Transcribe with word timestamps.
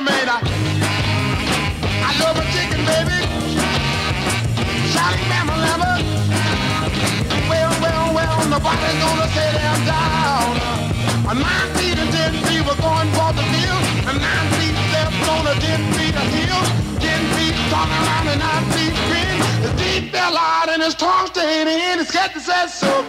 Made. 0.00 0.32
I, 0.32 0.40
I 2.00 2.10
love 2.24 2.40
a 2.40 2.44
chicken, 2.56 2.80
baby. 2.88 3.20
Shouting 4.96 5.28
Bama 5.28 5.52
Lama. 5.60 6.00
Well, 7.44 7.68
well, 7.84 8.14
well, 8.16 8.38
nobody's 8.48 8.96
gonna 8.96 9.28
set 9.36 9.60
him 9.60 9.84
down. 9.84 10.56
A 11.28 11.34
nine 11.36 11.68
feet 11.76 12.00
and 12.00 12.08
ten 12.16 12.32
feet 12.48 12.64
were 12.64 12.80
going 12.80 13.12
for 13.12 13.28
the 13.36 13.44
field. 13.52 13.84
A 14.08 14.16
nine 14.16 14.48
feet 14.56 14.72
left 14.88 15.20
on 15.28 15.44
a 15.52 15.54
ten 15.60 15.84
feet 15.92 16.16
of 16.16 16.28
hill. 16.32 16.64
Ten 16.96 17.20
feet 17.36 17.52
talking 17.68 18.00
around 18.00 18.28
and 18.32 18.40
nine 18.40 18.64
feet 18.72 18.96
grin. 19.04 19.36
His 19.60 19.74
teeth 19.76 20.12
fell 20.12 20.32
out 20.34 20.70
and 20.70 20.80
his 20.80 20.94
tongue 20.94 21.26
stayed 21.26 21.68
in. 21.68 21.98
His 21.98 22.10
cat 22.10 22.32
says 22.40 22.72
so. 22.72 23.04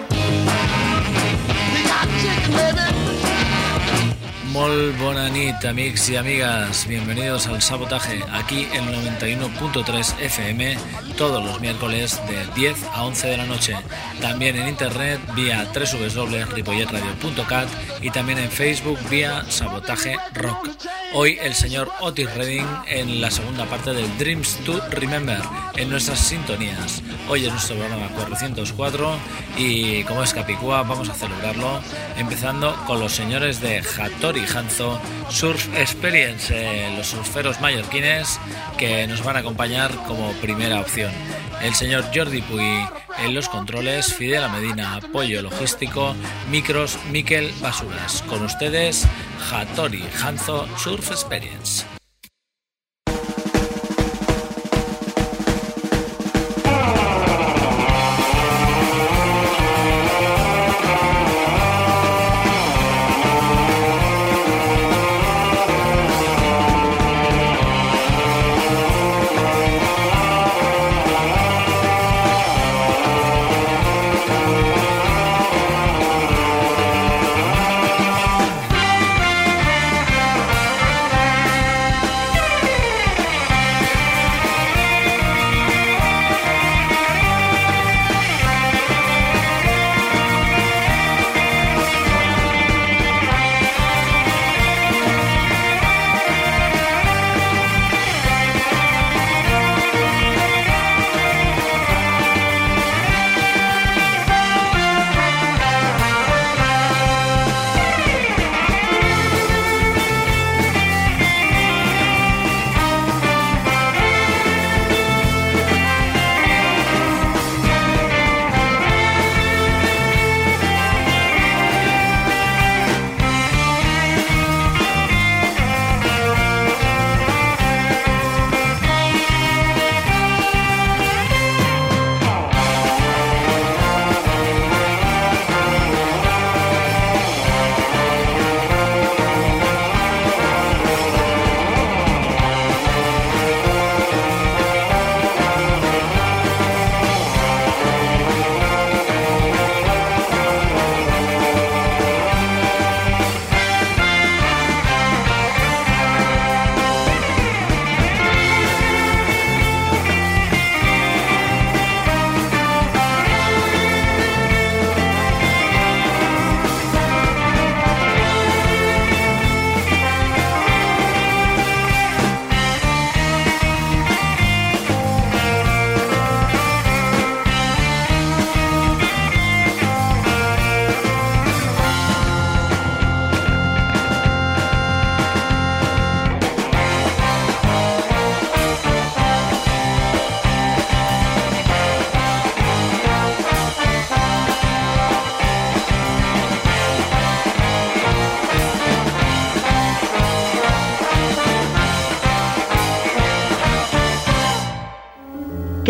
Molt 4.51 4.97
bona 4.99 5.29
nit, 5.31 5.63
amics 5.63 6.09
y 6.09 6.17
amigas. 6.17 6.85
Bienvenidos 6.85 7.47
al 7.47 7.61
Sabotaje, 7.61 8.19
aquí 8.33 8.67
en 8.73 8.85
91.3 8.85 10.19
FM, 10.19 10.77
todos 11.15 11.41
los 11.43 11.61
miércoles 11.61 12.19
de 12.27 12.45
10 12.53 12.83
a 12.93 13.05
11 13.05 13.27
de 13.29 13.37
la 13.37 13.45
noche. 13.45 13.77
También 14.19 14.57
en 14.57 14.67
internet 14.67 15.21
vía 15.35 15.65
www.ripolletradio.cat 15.73 17.69
y 18.01 18.09
también 18.09 18.39
en 18.39 18.51
Facebook 18.51 18.99
vía 19.09 19.45
Sabotaje 19.47 20.17
Rock. 20.33 20.67
Hoy 21.13 21.37
el 21.41 21.53
señor 21.53 21.91
Otis 21.99 22.33
Redding 22.35 22.65
en 22.87 23.19
la 23.19 23.29
segunda 23.29 23.65
parte 23.65 23.93
del 23.93 24.17
Dreams 24.17 24.57
to 24.65 24.79
Remember 24.91 25.41
en 25.75 25.89
nuestras 25.89 26.19
sintonías. 26.19 27.03
Hoy 27.27 27.45
es 27.45 27.51
nuestro 27.51 27.75
programa 27.75 28.07
404 28.15 29.19
y 29.57 30.03
como 30.05 30.23
es 30.23 30.33
Capicúa 30.33 30.83
vamos 30.83 31.09
a 31.09 31.13
celebrarlo 31.13 31.81
empezando 32.15 32.73
con 32.87 33.01
los 33.01 33.11
señores 33.11 33.59
de 33.59 33.79
Hattori 33.81 34.45
Hanzo 34.55 35.01
Surf 35.29 35.67
Experience, 35.75 36.53
eh, 36.55 36.95
los 36.95 37.07
surferos 37.07 37.59
mallorquines 37.59 38.39
que 38.77 39.05
nos 39.05 39.21
van 39.21 39.35
a 39.35 39.39
acompañar 39.39 39.93
como 40.07 40.31
primera 40.35 40.79
opción. 40.79 41.11
El 41.63 41.75
señor 41.75 42.05
Jordi 42.13 42.41
Puy 42.41 42.87
en 43.19 43.35
los 43.35 43.47
controles, 43.47 44.13
Fidel 44.13 44.49
Medina, 44.49 44.95
apoyo 44.95 45.41
logístico, 45.41 46.15
micros, 46.49 46.97
Miquel 47.11 47.51
Basuras. 47.61 48.23
Con 48.23 48.43
ustedes, 48.43 49.07
Hattori 49.51 50.03
Hanzo 50.23 50.67
Surf 50.77 51.11
Experience. 51.11 51.90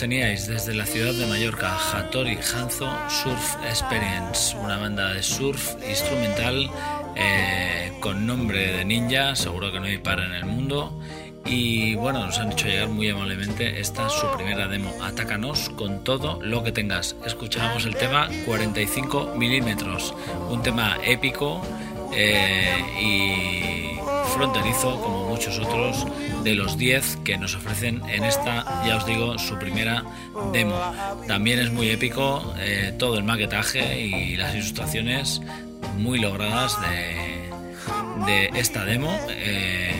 Teníais 0.00 0.46
desde 0.46 0.72
la 0.72 0.86
ciudad 0.86 1.12
de 1.12 1.26
Mallorca, 1.26 1.76
Hattori 1.76 2.38
Hanzo 2.38 2.90
Surf 3.10 3.56
Experience, 3.68 4.56
una 4.56 4.78
banda 4.78 5.12
de 5.12 5.22
surf 5.22 5.74
instrumental 5.86 6.70
eh, 7.16 7.92
con 8.00 8.26
nombre 8.26 8.72
de 8.72 8.84
ninja, 8.86 9.36
seguro 9.36 9.70
que 9.70 9.78
no 9.78 9.84
hay 9.84 9.98
par 9.98 10.20
en 10.20 10.32
el 10.32 10.46
mundo. 10.46 10.98
Y 11.44 11.96
bueno, 11.96 12.24
nos 12.24 12.38
han 12.38 12.52
hecho 12.52 12.66
llegar 12.66 12.88
muy 12.88 13.10
amablemente 13.10 13.78
esta 13.78 14.08
su 14.08 14.26
primera 14.38 14.68
demo. 14.68 14.90
Atácanos 15.02 15.68
con 15.76 16.02
todo 16.02 16.40
lo 16.40 16.64
que 16.64 16.72
tengas. 16.72 17.14
Escuchábamos 17.26 17.84
el 17.84 17.94
tema 17.94 18.30
45 18.46 19.34
milímetros, 19.36 20.14
un 20.48 20.62
tema 20.62 20.96
épico 21.04 21.60
eh, 22.14 22.82
y 23.02 24.00
fronterizo 24.34 24.98
como 25.02 25.19
muchos 25.40 25.58
otros 25.58 26.06
de 26.44 26.54
los 26.54 26.76
10 26.76 27.20
que 27.24 27.38
nos 27.38 27.54
ofrecen 27.54 28.02
en 28.10 28.24
esta, 28.24 28.84
ya 28.86 28.98
os 28.98 29.06
digo, 29.06 29.38
su 29.38 29.58
primera 29.58 30.04
demo. 30.52 30.78
También 31.26 31.60
es 31.60 31.72
muy 31.72 31.88
épico 31.88 32.54
eh, 32.58 32.94
todo 32.98 33.16
el 33.16 33.24
maquetaje 33.24 34.02
y 34.02 34.36
las 34.36 34.54
ilustraciones 34.54 35.40
muy 35.96 36.18
logradas 36.18 36.76
de, 38.26 38.50
esta 38.54 38.84
demo. 38.84 39.10
eh, 39.30 39.94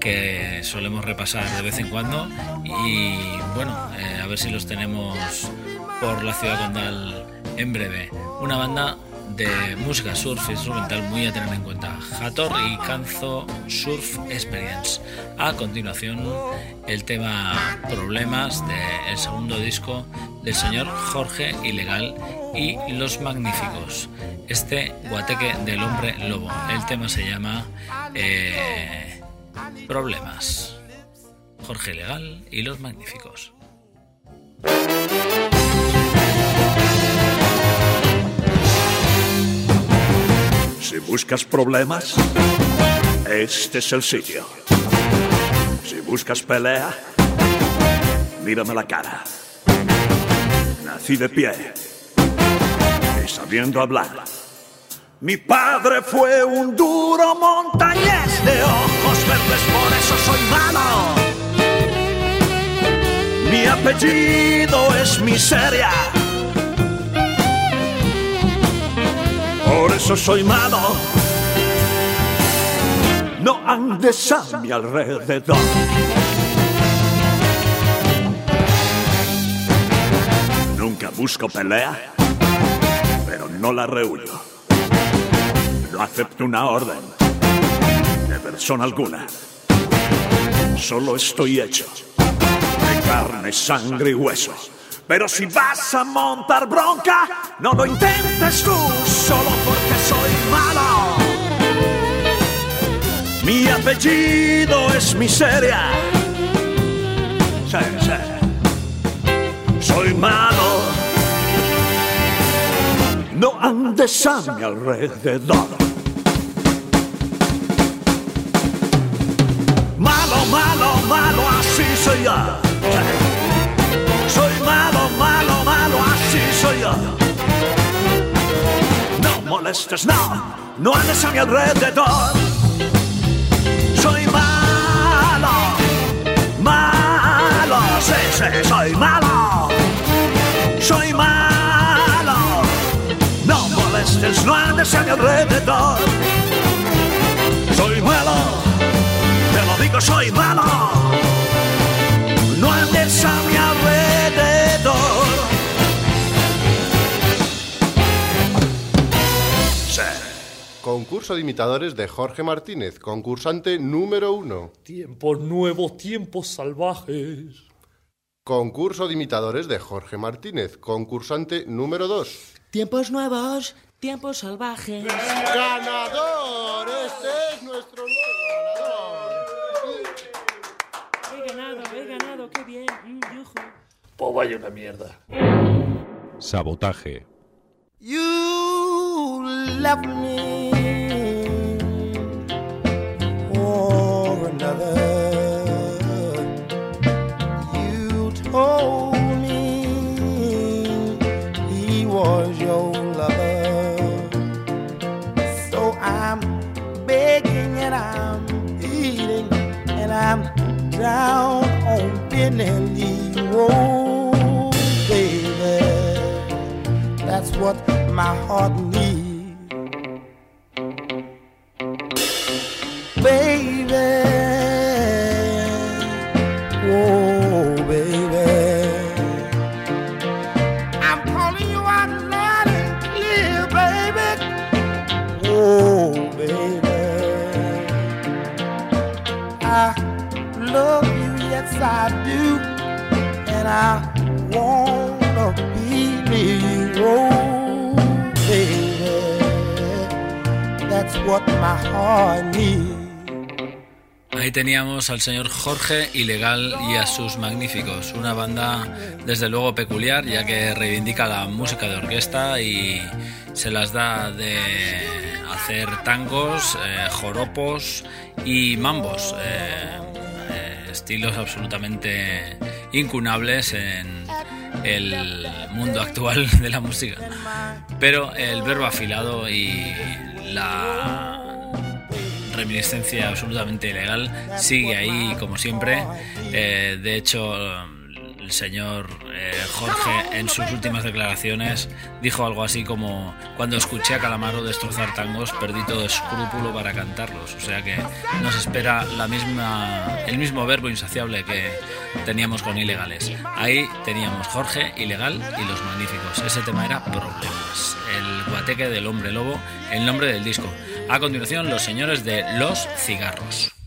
que 0.00 0.60
solemos 0.62 1.04
repasar 1.04 1.44
de 1.56 1.60
vez 1.60 1.78
en 1.80 1.88
cuando 1.88 2.28
y 2.64 3.16
bueno, 3.56 3.76
eh, 3.98 4.20
a 4.22 4.26
ver 4.26 4.38
si 4.38 4.48
los 4.48 4.64
tenemos 4.64 5.50
por 6.00 6.22
la 6.24 6.32
ciudad 6.32 6.64
condal 6.64 7.26
en 7.58 7.72
breve. 7.74 8.08
Una 8.40 8.56
banda 8.56 8.96
de 9.36 9.76
música 9.76 10.14
surf 10.14 10.48
instrumental 10.50 11.02
muy 11.04 11.26
a 11.26 11.32
tener 11.32 11.52
en 11.52 11.62
cuenta. 11.62 11.98
Hator 12.20 12.52
y 12.68 12.76
Canzo 12.78 13.46
Surf 13.66 14.18
Experience. 14.30 15.00
A 15.38 15.52
continuación, 15.52 16.18
el 16.86 17.04
tema 17.04 17.78
Problemas 17.88 18.62
del 18.66 19.18
segundo 19.18 19.58
disco 19.58 20.04
del 20.42 20.54
señor 20.54 20.86
Jorge 20.86 21.54
Ilegal 21.64 22.14
y 22.54 22.76
Los 22.92 23.20
Magníficos. 23.20 24.08
Este 24.48 24.94
guateque 25.08 25.54
del 25.64 25.82
hombre 25.82 26.16
lobo. 26.28 26.50
El 26.70 26.84
tema 26.86 27.08
se 27.08 27.28
llama 27.28 27.66
eh, 28.14 29.20
Problemas. 29.86 30.76
Jorge 31.66 31.92
Ilegal 31.92 32.44
y 32.50 32.62
Los 32.62 32.80
Magníficos. 32.80 33.52
Si 40.98 41.04
buscas 41.04 41.44
problemas, 41.44 42.16
este 43.30 43.78
es 43.78 43.92
el 43.92 44.02
sitio. 44.02 44.44
Si 45.86 46.00
buscas 46.00 46.42
pelea, 46.42 46.90
mírame 48.44 48.74
la 48.74 48.84
cara. 48.84 49.22
Nací 50.84 51.16
de 51.16 51.28
pie 51.28 51.52
y 53.24 53.28
sabiendo 53.28 53.80
hablar. 53.80 54.24
Mi 55.20 55.36
padre 55.36 56.02
fue 56.02 56.42
un 56.42 56.74
duro 56.74 57.36
montañés 57.36 58.44
de 58.44 58.64
ojos 58.64 59.18
verdes, 59.28 59.60
por 59.70 59.92
eso 59.92 60.16
soy 60.26 60.40
malo. 60.50 61.14
Mi 63.52 63.66
apellido 63.66 64.96
es 64.96 65.20
miseria. 65.20 65.92
Por 69.68 69.92
eso 69.92 70.16
soy 70.16 70.42
malo. 70.42 70.96
No 73.40 73.60
andes 73.66 74.32
a 74.32 74.58
mi 74.58 74.70
alrededor. 74.70 75.56
Nunca 80.76 81.10
busco 81.10 81.48
pelea, 81.48 82.14
pero 83.26 83.48
no 83.48 83.72
la 83.72 83.86
rehuyo. 83.86 84.40
No 85.92 86.02
acepto 86.02 86.44
una 86.44 86.66
orden 86.66 87.00
de 88.28 88.38
persona 88.40 88.84
alguna. 88.84 89.26
Solo 90.76 91.16
estoy 91.16 91.60
hecho 91.60 91.84
de 92.16 93.00
carne, 93.06 93.52
sangre 93.52 94.10
y 94.10 94.14
hueso. 94.14 94.54
Pero 95.06 95.26
si 95.26 95.46
vas 95.46 95.94
a 95.94 96.04
montar 96.04 96.68
bronca, 96.68 97.28
no 97.60 97.72
lo 97.72 97.86
intentes 97.86 98.62
tú, 98.62 98.76
solo 99.06 99.50
Mi 103.48 103.66
apellido 103.66 104.88
es 104.94 105.14
miseria. 105.14 105.90
Sí, 107.66 107.78
sí. 107.98 108.12
Soy 109.80 110.12
malo. 110.12 110.82
No 113.32 113.58
andes 113.58 114.26
a 114.26 114.42
mi 114.52 114.62
alrededor. 114.62 115.66
Malo, 119.96 120.44
malo, 120.50 120.96
malo, 121.08 121.42
así 121.58 121.86
soy 122.04 122.24
yo. 122.24 122.36
Sí. 122.82 123.04
Soy 124.28 124.52
malo, 124.66 125.08
malo, 125.18 125.64
malo, 125.64 125.96
así 126.12 126.40
soy 126.60 126.80
yo. 126.80 126.92
No 129.22 129.40
molestes, 129.48 130.04
no, 130.04 130.54
no 130.76 130.94
andes 130.94 131.24
a 131.24 131.30
mi 131.30 131.38
alrededor. 131.38 132.47
Sí, 138.00 138.12
sí, 138.32 138.68
soy 138.68 138.94
malo. 138.94 139.68
Soy 140.80 141.12
malo. 141.12 142.62
No 143.44 143.68
molestes, 143.68 144.44
no 144.44 144.54
andes 144.54 144.94
a 144.94 145.02
mi 145.02 145.10
alrededor. 145.10 145.98
Soy 147.76 148.00
malo, 148.02 148.34
te 149.52 149.66
lo 149.66 149.82
digo, 149.82 150.00
soy 150.00 150.30
malo. 150.32 150.62
No 152.58 152.72
andes 152.72 153.24
a 153.24 153.42
mi 153.48 153.56
alrededor. 153.56 154.96
Sí. 159.88 160.02
Concurso 160.82 161.34
de 161.34 161.40
imitadores 161.40 161.96
de 161.96 162.08
Jorge 162.08 162.42
Martínez, 162.42 162.98
concursante 162.98 163.78
número 163.78 164.32
uno. 164.32 164.72
Tiempos 164.82 165.40
nuevos, 165.40 165.96
tiempos 165.96 166.48
salvajes. 166.48 167.67
Concurso 168.48 169.08
de 169.08 169.12
imitadores 169.12 169.68
de 169.68 169.78
Jorge 169.78 170.16
Martínez, 170.16 170.78
concursante 170.78 171.66
número 171.66 172.08
dos. 172.08 172.54
Tiempos 172.70 173.10
nuevos, 173.10 173.76
tiempos 173.98 174.38
salvajes. 174.38 175.04
¡Ganador! 175.04 176.88
Este 176.88 177.28
es 177.52 177.62
nuestro 177.62 178.04
nuevo 178.04 178.40
ganador. 178.64 180.00
He 181.34 181.46
ganado, 181.46 181.82
he 181.94 182.06
ganado, 182.06 182.48
qué 182.48 182.64
bien. 182.64 182.86
mm, 183.04 183.20
yujú. 183.36 183.52
Oh, 184.16 184.32
vaya 184.32 184.56
una 184.56 184.70
mierda. 184.70 185.20
Sabotaje. 186.38 187.26
You 188.00 189.44
left 189.78 190.06
me 190.06 190.70
another. 194.48 195.07
Down 210.98 211.64
on 212.30 212.94
knee. 212.94 213.32
Oh, 213.52 214.70
baby, 215.08 215.78
that's 217.24 217.56
what 217.56 217.76
my 218.10 218.34
heart 218.46 218.72
Ahí 254.32 254.50
teníamos 254.50 255.10
al 255.10 255.20
señor 255.20 255.48
Jorge 255.48 256.08
Ilegal 256.14 256.74
y 256.88 256.96
a 256.96 257.06
sus 257.06 257.36
Magníficos, 257.36 258.14
una 258.14 258.32
banda 258.32 258.96
desde 259.26 259.50
luego 259.50 259.74
peculiar 259.74 260.24
ya 260.24 260.46
que 260.46 260.74
reivindica 260.74 261.26
la 261.26 261.46
música 261.46 261.86
de 261.86 261.96
orquesta 261.96 262.62
y 262.62 263.02
se 263.52 263.70
las 263.70 263.92
da 263.92 264.30
de 264.30 264.58
hacer 265.52 266.02
tangos, 266.02 266.78
eh, 266.82 267.08
joropos 267.10 268.04
y 268.46 268.78
mambos, 268.78 269.34
eh, 269.38 269.98
eh, 270.50 270.88
estilos 270.92 271.36
absolutamente 271.36 272.56
incunables 272.92 273.74
en 273.74 274.24
el 274.82 275.46
mundo 275.72 276.00
actual 276.00 276.48
de 276.60 276.70
la 276.70 276.80
música. 276.80 277.16
Pero 278.00 278.34
el 278.34 278.62
verbo 278.62 278.86
afilado 278.86 279.50
y 279.50 279.92
la 280.52 281.40
reminiscencia 282.54 283.28
absolutamente 283.28 283.88
ilegal 283.90 284.30
sigue 284.58 284.96
ahí 284.96 285.34
como 285.38 285.56
siempre. 285.56 286.04
Eh, 286.52 286.98
de 287.02 287.16
hecho, 287.16 287.54
el 288.48 288.52
señor 288.52 289.10
eh, 289.34 289.52
Jorge 289.74 290.38
en 290.38 290.48
sus 290.48 290.72
últimas 290.72 291.04
declaraciones 291.04 291.90
dijo 292.22 292.46
algo 292.46 292.64
así 292.64 292.82
como 292.82 293.34
cuando 293.58 293.76
escuché 293.76 294.14
a 294.14 294.20
Calamaro 294.20 294.64
destrozar 294.64 295.12
tangos 295.14 295.52
perdí 295.60 295.84
todo 295.84 296.06
escrúpulo 296.06 296.72
para 296.72 296.94
cantarlos. 296.94 297.54
O 297.54 297.60
sea 297.60 297.82
que 297.82 297.96
nos 298.42 298.56
espera 298.56 299.04
la 299.04 299.28
misma, 299.28 300.18
el 300.26 300.38
mismo 300.38 300.64
verbo 300.64 300.88
insaciable 300.88 301.44
que 301.44 301.70
teníamos 302.24 302.62
con 302.62 302.78
ilegales. 302.78 303.30
Ahí 303.54 303.86
teníamos 304.06 304.46
Jorge, 304.46 304.94
ilegal 304.96 305.34
y 305.34 305.64
los 305.66 305.84
magníficos. 305.84 306.38
Ese 306.38 306.62
tema 306.62 306.86
era 306.86 307.04
problemas. 307.04 307.98
El 308.16 308.50
guateque 308.50 308.88
del 308.88 309.06
hombre 309.08 309.30
lobo, 309.30 309.60
el 309.92 310.06
nombre 310.06 310.32
del 310.32 310.42
disco. 310.42 310.72
A 311.10 311.20
continuación, 311.20 311.68
los 311.68 311.82
señores 311.82 312.24
de 312.24 312.44
Los 312.58 312.88
Cigarros. 312.96 313.77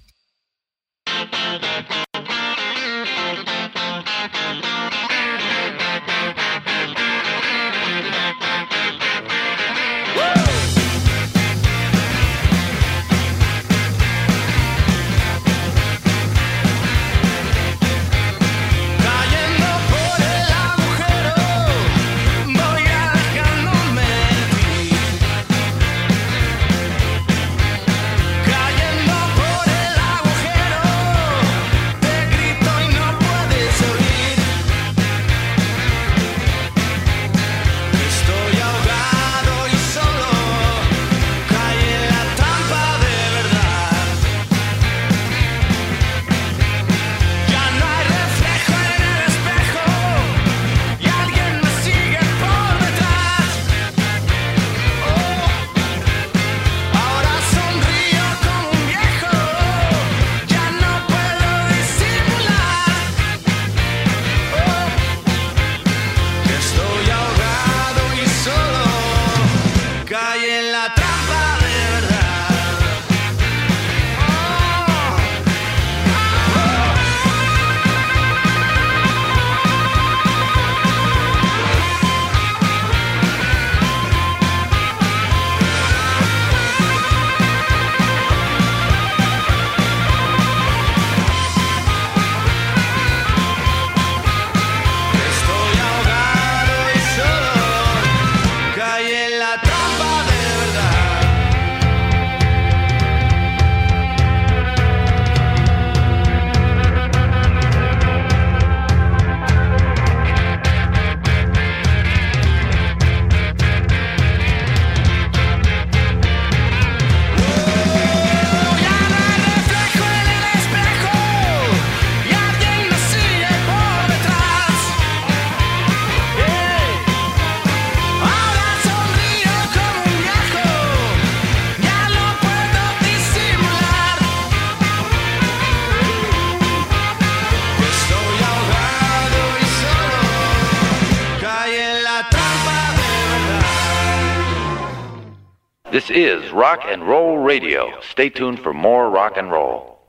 Roll 147.32 147.40
Radio. 147.40 147.98
Stay 148.02 148.30
tuned 148.30 148.60
for 148.60 148.74
more 148.74 149.10
rock 149.10 149.38
and 149.38 149.50
roll. 149.50 150.00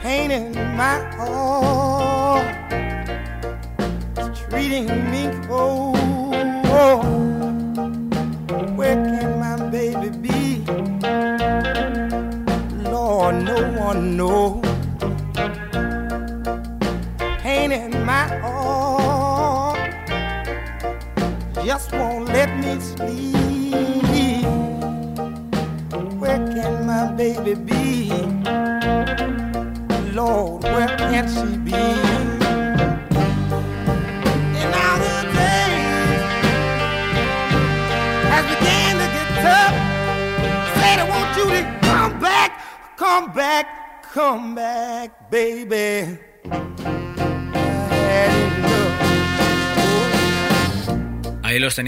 pain 0.00 0.30
in 0.30 0.54
my 0.74 0.96
is 4.16 4.38
treating 4.48 4.86
me 5.10 5.30
cold. 5.46 5.83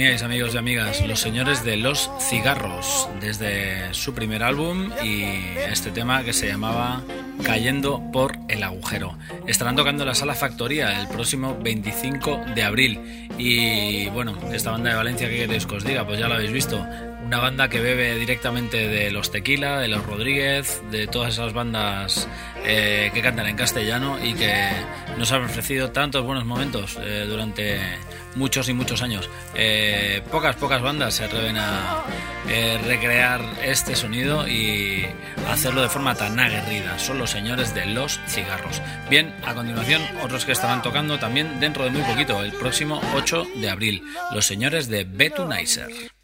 Amigos 0.06 0.54
y 0.54 0.58
amigas, 0.58 1.04
los 1.04 1.20
señores 1.20 1.64
de 1.64 1.76
los 1.76 2.08
cigarros, 2.20 3.08
desde 3.20 3.92
su 3.92 4.14
primer 4.14 4.44
álbum 4.44 4.90
y 5.02 5.24
este 5.68 5.90
tema 5.90 6.22
que 6.22 6.32
se 6.32 6.46
llamaba 6.46 7.02
Cayendo 7.42 8.00
por 8.12 8.38
el 8.48 8.62
agujero. 8.62 9.18
Estarán 9.48 9.74
tocando 9.74 10.04
la 10.04 10.14
sala 10.14 10.34
Factoría 10.34 11.00
el 11.00 11.08
próximo 11.08 11.58
25 11.60 12.44
de 12.54 12.62
abril. 12.62 13.28
Y 13.36 14.08
bueno, 14.10 14.38
esta 14.52 14.70
banda 14.70 14.90
de 14.90 14.96
Valencia, 14.96 15.28
¿qué 15.28 15.38
queréis 15.38 15.66
que 15.66 15.74
os 15.74 15.84
diga? 15.84 16.06
Pues 16.06 16.20
ya 16.20 16.28
lo 16.28 16.34
habéis 16.34 16.52
visto. 16.52 16.86
Una 17.24 17.40
banda 17.40 17.68
que 17.68 17.80
bebe 17.80 18.14
directamente 18.14 18.86
de 18.86 19.10
los 19.10 19.32
Tequila, 19.32 19.80
de 19.80 19.88
los 19.88 20.06
Rodríguez, 20.06 20.82
de 20.92 21.08
todas 21.08 21.34
esas 21.34 21.52
bandas 21.52 22.28
eh, 22.64 23.10
que 23.12 23.22
cantan 23.22 23.48
en 23.48 23.56
castellano 23.56 24.24
y 24.24 24.34
que 24.34 24.70
nos 25.18 25.32
han 25.32 25.42
ofrecido 25.44 25.90
tantos 25.90 26.24
buenos 26.24 26.44
momentos 26.44 26.96
eh, 27.02 27.24
durante 27.28 27.80
muchos 28.36 28.68
y 28.68 28.72
muchos 28.72 29.02
años. 29.02 29.28
Eh, 29.54 30.22
pocas, 30.30 30.56
pocas 30.56 30.80
bandas 30.82 31.14
se 31.14 31.24
atreven 31.24 31.56
a 31.56 32.04
recrear 32.86 33.40
este 33.64 33.96
sonido 33.96 34.46
y 34.46 35.04
hacerlo 35.48 35.82
de 35.82 35.88
forma 35.88 36.14
tan 36.14 36.38
aguerrida. 36.38 36.98
Son 36.98 37.18
los 37.18 37.30
señores 37.30 37.74
de 37.74 37.86
los 37.86 38.20
cigarros. 38.28 38.80
Bien, 39.10 39.34
a 39.44 39.54
continuación, 39.54 40.02
otros 40.22 40.44
que 40.44 40.52
estarán 40.52 40.82
tocando 40.82 41.18
también 41.18 41.58
dentro 41.60 41.84
de 41.84 41.90
muy 41.90 42.02
poquito, 42.02 42.42
el 42.42 42.52
próximo 42.52 43.00
8 43.14 43.46
de 43.56 43.70
abril, 43.70 44.02
los 44.32 44.46
señores 44.46 44.88
de 44.88 45.04
Betunizer. 45.04 46.15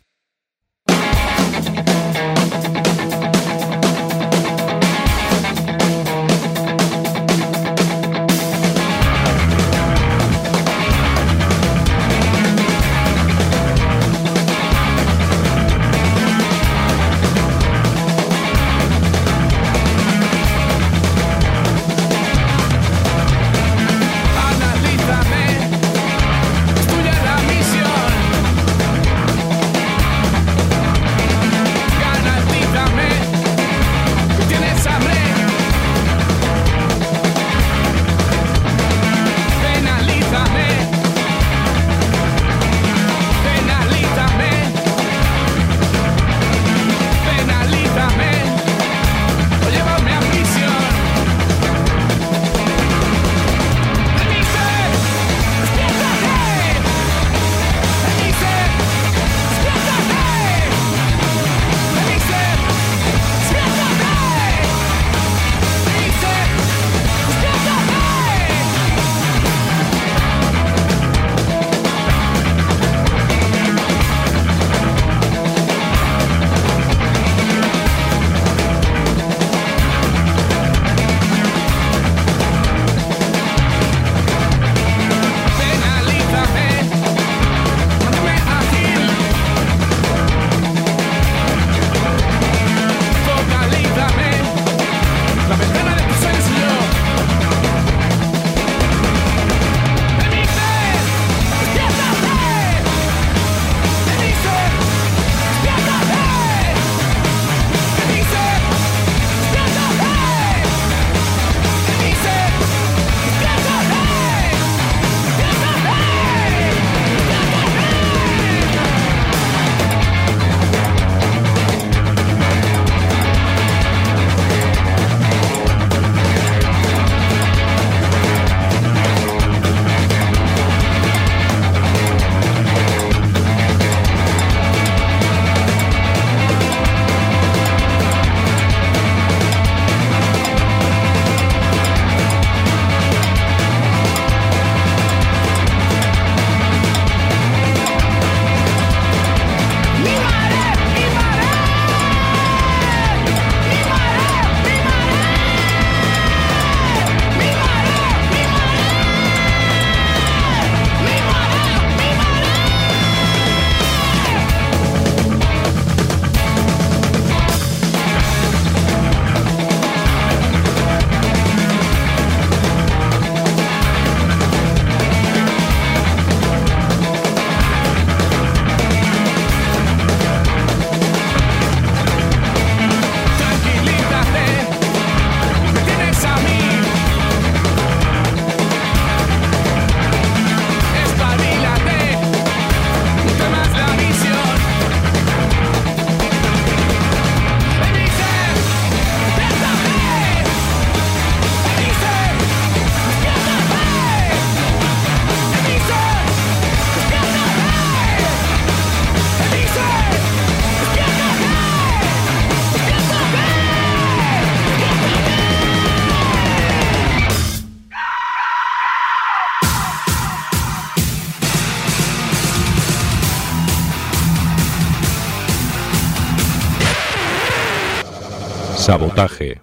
Sabotaje. 228.83 229.61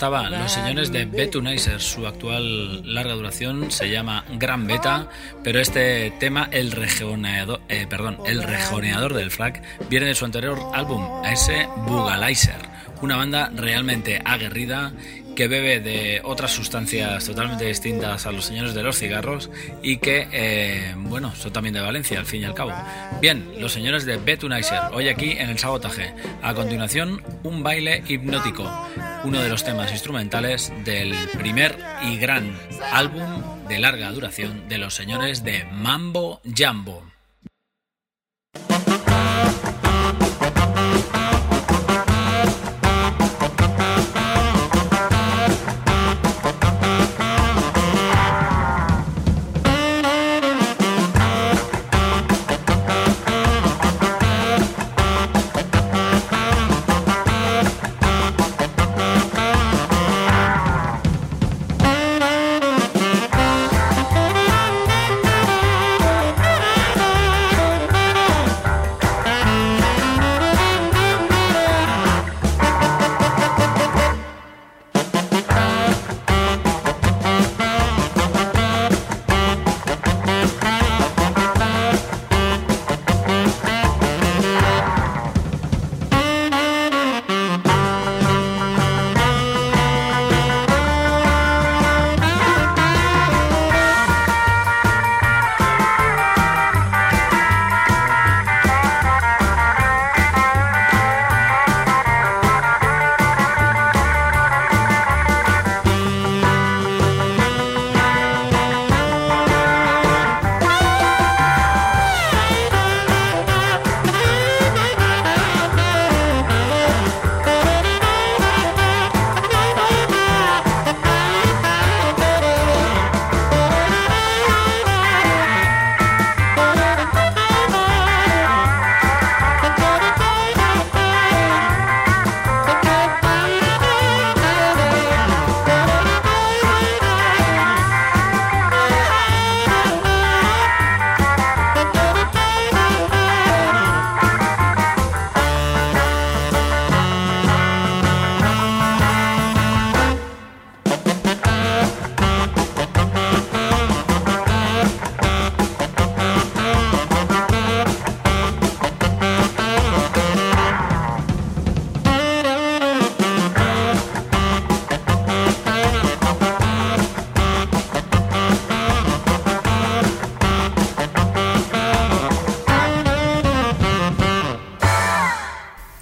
Estaban 0.00 0.32
los 0.32 0.50
señores 0.50 0.90
de 0.92 1.04
Betunizer. 1.04 1.78
Su 1.78 2.06
actual 2.06 2.94
larga 2.94 3.12
duración 3.12 3.70
se 3.70 3.90
llama 3.90 4.24
Gran 4.38 4.66
Beta, 4.66 5.10
pero 5.44 5.60
este 5.60 6.10
tema, 6.18 6.48
el 6.52 6.72
rejoneador, 6.72 7.60
eh, 7.68 7.86
perdón, 7.86 8.16
el 8.24 8.42
rejoneador 8.42 9.12
del 9.12 9.30
frac, 9.30 9.62
viene 9.90 10.06
de 10.06 10.14
su 10.14 10.24
anterior 10.24 10.58
álbum, 10.72 11.22
ese 11.26 11.68
Bugalizer. 11.86 12.70
Una 13.02 13.16
banda 13.16 13.50
realmente 13.54 14.22
aguerrida 14.24 14.94
que 15.36 15.48
bebe 15.48 15.80
de 15.80 16.22
otras 16.24 16.50
sustancias 16.50 17.26
totalmente 17.26 17.66
distintas 17.66 18.24
a 18.24 18.32
los 18.32 18.46
señores 18.46 18.72
de 18.72 18.82
los 18.82 18.96
cigarros 18.98 19.50
y 19.82 19.98
que, 19.98 20.28
eh, 20.32 20.94
bueno, 20.96 21.34
son 21.34 21.52
también 21.52 21.74
de 21.74 21.80
Valencia, 21.82 22.18
al 22.18 22.26
fin 22.26 22.40
y 22.40 22.44
al 22.46 22.54
cabo. 22.54 22.72
Bien, 23.20 23.52
los 23.58 23.72
señores 23.72 24.06
de 24.06 24.16
Betunizer, 24.16 24.80
hoy 24.92 25.08
aquí 25.08 25.32
en 25.32 25.50
el 25.50 25.58
sabotaje. 25.58 26.14
A 26.42 26.54
continuación, 26.54 27.22
un 27.42 27.62
baile 27.62 28.02
hipnótico, 28.08 28.64
uno 29.24 29.40
de 29.40 29.48
los 29.48 29.64
temas 29.64 29.92
instrumentales 29.92 30.72
del 30.84 31.14
primer 31.38 31.76
y 32.02 32.16
gran 32.16 32.56
álbum 32.92 33.42
de 33.68 33.78
larga 33.78 34.10
duración 34.12 34.68
de 34.68 34.78
los 34.78 34.94
señores 34.94 35.44
de 35.44 35.64
Mambo 35.72 36.40
Jambo. 36.54 37.09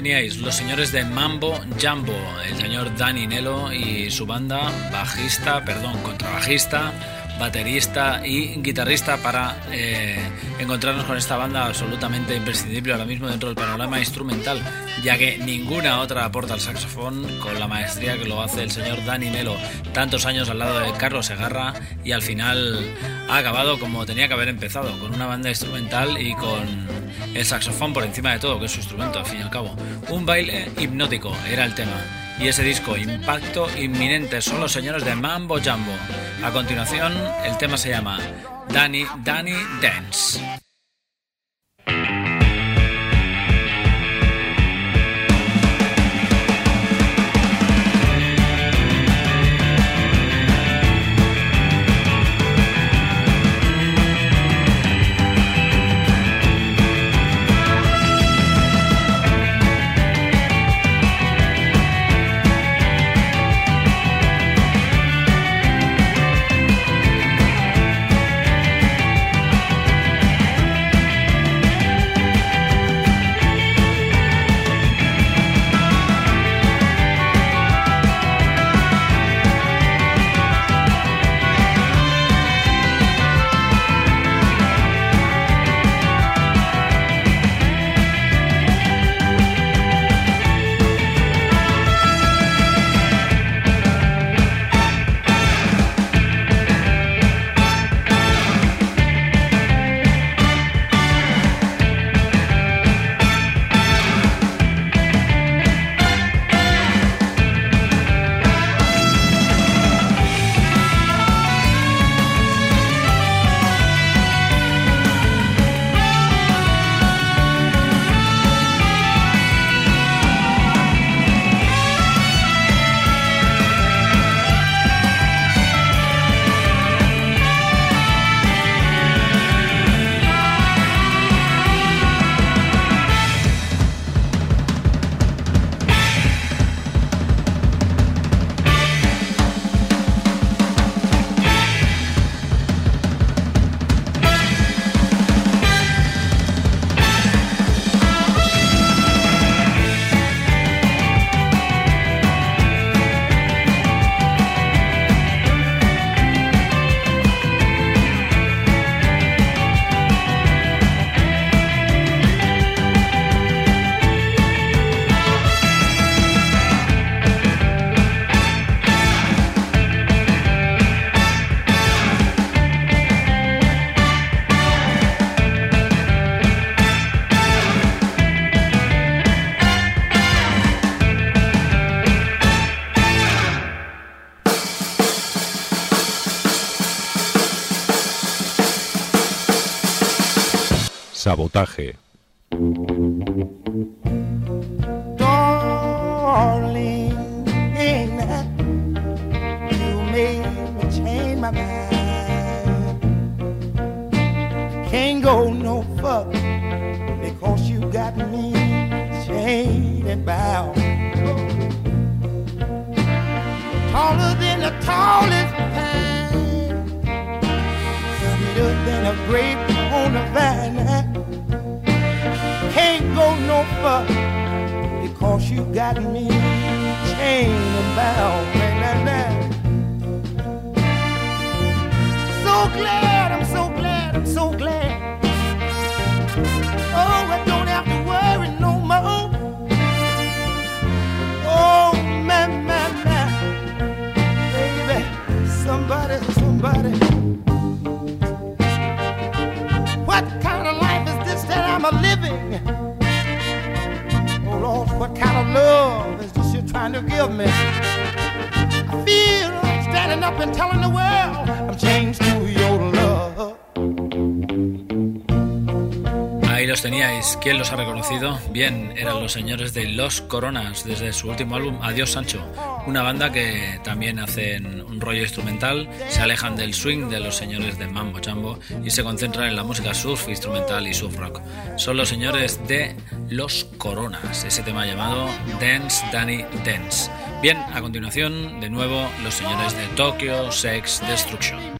Teníais 0.00 0.38
los 0.38 0.54
señores 0.54 0.92
de 0.92 1.04
Mambo 1.04 1.60
Jumbo, 1.78 2.16
el 2.48 2.56
señor 2.56 2.96
Danny 2.96 3.26
Nelo 3.26 3.70
y 3.70 4.10
su 4.10 4.24
banda, 4.24 4.72
bajista, 4.90 5.62
perdón, 5.62 6.02
contrabajista, 6.02 6.90
baterista 7.40 8.20
y 8.24 8.60
guitarrista 8.60 9.16
para 9.16 9.56
eh, 9.72 10.20
encontrarnos 10.58 11.06
con 11.06 11.16
esta 11.16 11.38
banda 11.38 11.66
absolutamente 11.66 12.36
imprescindible 12.36 12.92
ahora 12.92 13.06
mismo 13.06 13.28
dentro 13.28 13.48
del 13.48 13.56
panorama 13.56 13.98
instrumental, 13.98 14.62
ya 15.02 15.16
que 15.16 15.38
ninguna 15.38 16.00
otra 16.00 16.26
aporta 16.26 16.52
al 16.52 16.60
saxofón 16.60 17.40
con 17.40 17.58
la 17.58 17.66
maestría 17.66 18.18
que 18.18 18.26
lo 18.26 18.42
hace 18.42 18.62
el 18.62 18.70
señor 18.70 19.02
Dani 19.06 19.30
Melo, 19.30 19.56
tantos 19.94 20.26
años 20.26 20.50
al 20.50 20.58
lado 20.58 20.78
de 20.80 20.92
Carlos 20.92 21.26
Segarra 21.26 21.72
y 22.04 22.12
al 22.12 22.20
final 22.20 22.78
ha 23.28 23.38
acabado 23.38 23.80
como 23.80 24.04
tenía 24.04 24.28
que 24.28 24.34
haber 24.34 24.48
empezado, 24.48 24.96
con 25.00 25.14
una 25.14 25.26
banda 25.26 25.48
instrumental 25.48 26.20
y 26.20 26.34
con 26.34 26.86
el 27.34 27.46
saxofón 27.46 27.94
por 27.94 28.04
encima 28.04 28.32
de 28.32 28.38
todo, 28.38 28.60
que 28.60 28.66
es 28.66 28.72
su 28.72 28.80
instrumento 28.80 29.18
al 29.18 29.26
fin 29.26 29.40
y 29.40 29.42
al 29.42 29.50
cabo. 29.50 29.74
Un 30.10 30.26
baile 30.26 30.70
hipnótico 30.78 31.34
era 31.50 31.64
el 31.64 31.74
tema 31.74 32.19
y 32.40 32.48
ese 32.48 32.62
disco 32.62 32.96
Impacto 32.96 33.68
Inminente 33.76 34.40
son 34.40 34.60
los 34.60 34.72
señores 34.72 35.04
de 35.04 35.14
Mambo 35.14 35.56
Jumbo. 35.56 35.92
A 36.42 36.50
continuación, 36.50 37.12
el 37.44 37.56
tema 37.58 37.76
se 37.76 37.90
llama 37.90 38.18
Danny 38.68 39.04
Danny 39.22 39.56
Dance. 39.82 40.40
Sabotaje. 191.30 191.94
Darling, 195.16 195.54
you 199.70 199.94
made 200.10 200.42
me 200.74 200.82
change 200.90 201.38
my 201.38 201.52
mind? 201.52 202.98
Can't 204.90 205.22
go 205.22 205.52
no 205.52 205.84
further 206.00 206.32
because 207.22 207.62
you 207.70 207.78
got 207.92 208.16
me 208.16 208.52
chained 209.24 210.08
and 210.08 210.26
bound. 210.26 210.74
Taller 213.92 214.34
than 214.42 214.58
the 214.66 214.72
tallest 214.84 215.54
pine, 215.74 216.74
sweeter 218.18 218.74
than 218.84 219.06
a 219.06 219.14
grape 219.28 219.62
on 219.92 220.14
the 220.14 220.22
vine. 220.34 221.09
Can't 222.72 223.14
go 223.16 223.34
no 223.50 223.64
further 223.82 225.02
because 225.02 225.50
you 225.50 225.64
got 225.74 226.00
me 226.00 226.28
chained 227.10 227.96
bound. 227.96 228.46
Man, 228.54 229.04
man, 229.04 229.52
So 232.44 232.54
glad, 232.78 233.32
I'm 233.32 233.44
so 233.44 233.68
glad, 233.70 234.16
I'm 234.16 234.26
so 234.26 234.52
glad. 234.52 235.20
Oh, 236.94 237.22
I 237.36 237.42
don't 237.44 237.66
have 237.66 237.86
to 237.86 237.98
worry 238.10 238.50
no 238.60 238.78
more. 238.78 239.30
Oh, 241.46 241.92
man, 242.24 242.64
man, 242.64 242.92
man. 243.04 243.28
Baby, 244.52 245.48
somebody, 245.64 246.16
somebody. 246.34 247.09
Kind 255.16 255.36
of 255.36 255.54
love 255.54 256.22
is 256.22 256.32
this 256.32 256.54
you're 256.54 256.62
trying 256.62 256.92
to 256.92 257.02
give 257.02 257.30
me? 257.32 257.46
I 257.46 259.02
feel 259.06 259.50
standing 259.90 260.22
up 260.22 260.38
and 260.40 260.52
telling 260.52 260.80
the 260.80 260.88
world 260.88 261.48
I'm 261.48 261.76
changed 261.76 262.20
to 262.22 262.50
your 262.50 262.59
los 266.70 266.82
teníais. 266.82 267.36
¿Quién 267.42 267.58
los 267.58 267.72
ha 267.72 267.76
reconocido? 267.76 268.38
Bien, 268.52 268.94
eran 268.96 269.20
los 269.20 269.32
señores 269.32 269.74
de 269.74 269.86
Los 269.88 270.20
Coronas 270.20 270.84
desde 270.84 271.12
su 271.12 271.28
último 271.28 271.56
álbum 271.56 271.78
Adiós 271.82 272.12
Sancho. 272.12 272.46
Una 272.86 273.02
banda 273.02 273.32
que 273.32 273.80
también 273.82 274.20
hacen 274.20 274.80
un 274.82 275.00
rollo 275.00 275.22
instrumental, 275.22 275.88
se 276.08 276.20
alejan 276.20 276.54
del 276.54 276.72
swing 276.72 277.08
de 277.08 277.18
los 277.18 277.34
señores 277.34 277.76
de 277.76 277.88
Mambo 277.88 278.20
Jambo 278.24 278.60
y 278.84 278.90
se 278.90 279.02
concentran 279.02 279.48
en 279.48 279.56
la 279.56 279.64
música 279.64 279.92
surf 279.94 280.28
instrumental 280.28 280.86
y 280.86 280.94
surf 280.94 281.16
rock. 281.16 281.40
Son 281.74 281.96
los 281.96 282.08
señores 282.08 282.60
de 282.68 282.94
Los 283.28 283.64
Coronas, 283.76 284.44
ese 284.44 284.62
tema 284.62 284.86
llamado 284.86 285.26
Dance 285.60 286.04
Danny 286.12 286.44
Dance. 286.64 287.10
Bien, 287.42 287.58
a 287.74 287.80
continuación, 287.80 288.60
de 288.60 288.70
nuevo, 288.70 289.10
los 289.24 289.34
señores 289.34 289.76
de 289.76 289.86
Tokyo 289.96 290.52
Sex 290.52 291.02
Destruction. 291.08 291.79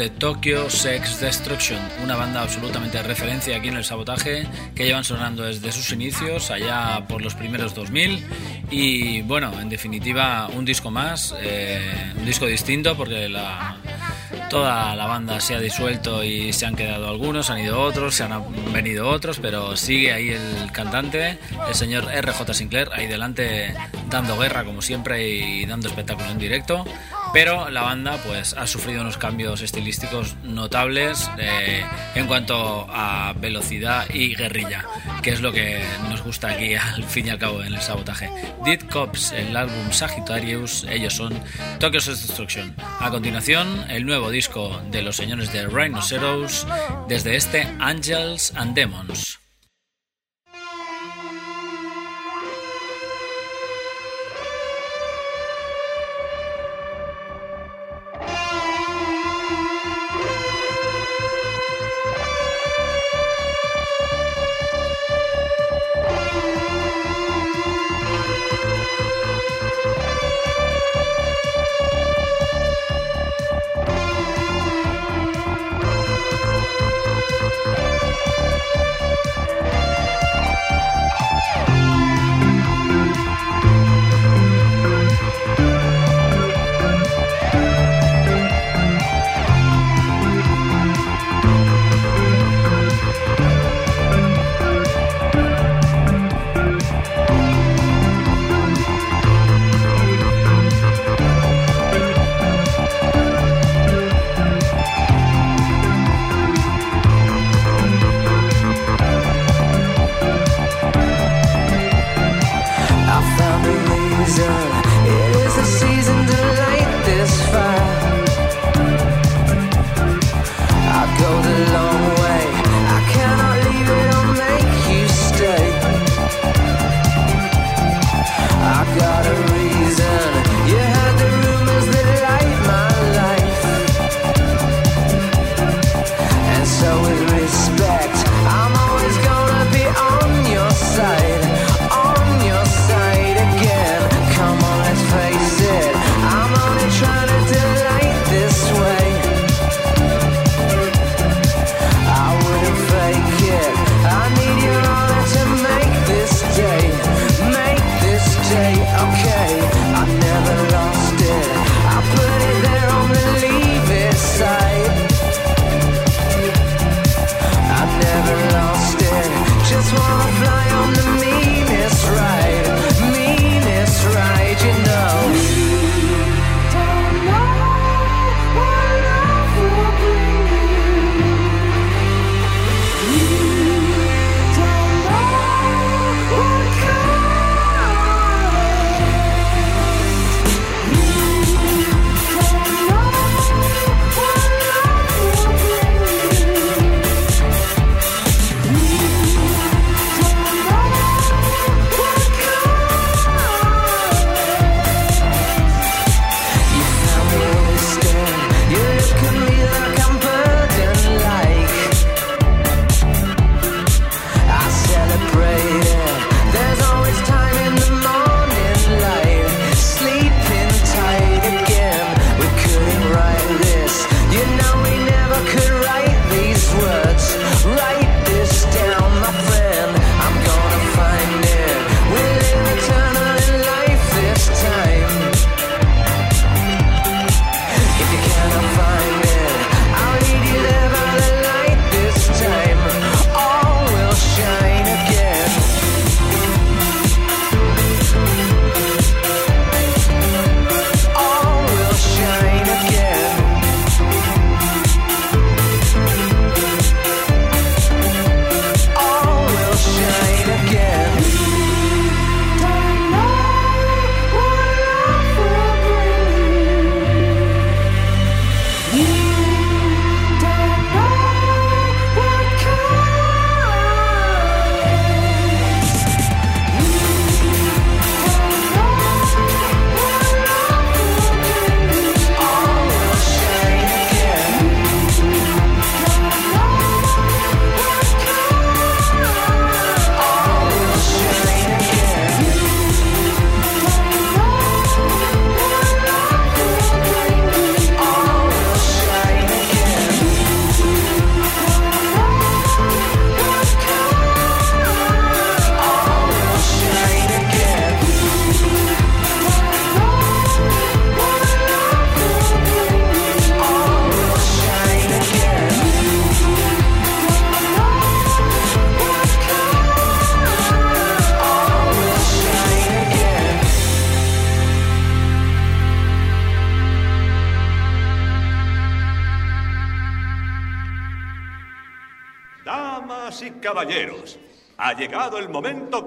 De 0.00 0.08
Tokyo 0.08 0.70
Sex 0.70 1.20
Destruction, 1.20 1.78
una 2.02 2.16
banda 2.16 2.40
absolutamente 2.40 2.96
de 2.96 3.02
referencia 3.02 3.58
aquí 3.58 3.68
en 3.68 3.76
el 3.76 3.84
sabotaje, 3.84 4.48
que 4.74 4.86
llevan 4.86 5.04
sonando 5.04 5.42
desde 5.42 5.70
sus 5.72 5.92
inicios, 5.92 6.50
allá 6.50 7.04
por 7.06 7.20
los 7.20 7.34
primeros 7.34 7.74
2000. 7.74 8.24
Y 8.70 9.20
bueno, 9.20 9.52
en 9.60 9.68
definitiva, 9.68 10.48
un 10.56 10.64
disco 10.64 10.90
más, 10.90 11.34
eh, 11.42 12.14
un 12.16 12.24
disco 12.24 12.46
distinto, 12.46 12.96
porque 12.96 13.28
la, 13.28 13.76
toda 14.48 14.96
la 14.96 15.04
banda 15.04 15.38
se 15.38 15.54
ha 15.54 15.60
disuelto 15.60 16.24
y 16.24 16.54
se 16.54 16.64
han 16.64 16.76
quedado 16.76 17.08
algunos, 17.08 17.50
han 17.50 17.58
ido 17.58 17.78
otros, 17.78 18.14
se 18.14 18.24
han 18.24 18.72
venido 18.72 19.06
otros, 19.06 19.38
pero 19.38 19.76
sigue 19.76 20.14
ahí 20.14 20.30
el 20.30 20.72
cantante, 20.72 21.38
el 21.68 21.74
señor 21.74 22.06
RJ 22.06 22.54
Sinclair, 22.54 22.88
ahí 22.92 23.06
delante 23.06 23.74
dando 24.08 24.38
guerra 24.38 24.64
como 24.64 24.80
siempre 24.80 25.28
y 25.28 25.66
dando 25.66 25.88
espectáculo 25.88 26.30
en 26.30 26.38
directo. 26.38 26.86
Pero 27.32 27.70
la 27.70 27.82
banda 27.82 28.18
pues 28.26 28.54
ha 28.54 28.66
sufrido 28.66 29.02
unos 29.02 29.16
cambios 29.16 29.62
estilísticos 29.62 30.34
notables 30.42 31.30
eh, 31.38 31.84
en 32.14 32.26
cuanto 32.26 32.86
a 32.90 33.32
velocidad 33.34 34.06
y 34.12 34.34
guerrilla, 34.34 34.84
que 35.22 35.30
es 35.30 35.40
lo 35.40 35.52
que 35.52 35.80
nos 36.08 36.22
gusta 36.22 36.50
aquí 36.50 36.74
al 36.74 37.04
fin 37.04 37.26
y 37.26 37.30
al 37.30 37.38
cabo 37.38 37.62
en 37.62 37.74
el 37.74 37.80
sabotaje. 37.80 38.30
Dead 38.64 38.80
Cops, 38.90 39.32
el 39.32 39.56
álbum 39.56 39.92
Sagittarius, 39.92 40.84
ellos 40.90 41.14
son 41.14 41.40
Tokyo 41.78 42.00
Sex 42.00 42.26
Destruction. 42.26 42.74
A 42.98 43.10
continuación, 43.10 43.84
el 43.88 44.06
nuevo 44.06 44.30
disco 44.30 44.80
de 44.90 45.02
los 45.02 45.16
señores 45.16 45.52
de 45.52 45.66
Rhinoceros 45.66 46.66
desde 47.08 47.36
este 47.36 47.66
Angels 47.78 48.52
and 48.56 48.74
Demons. 48.74 49.39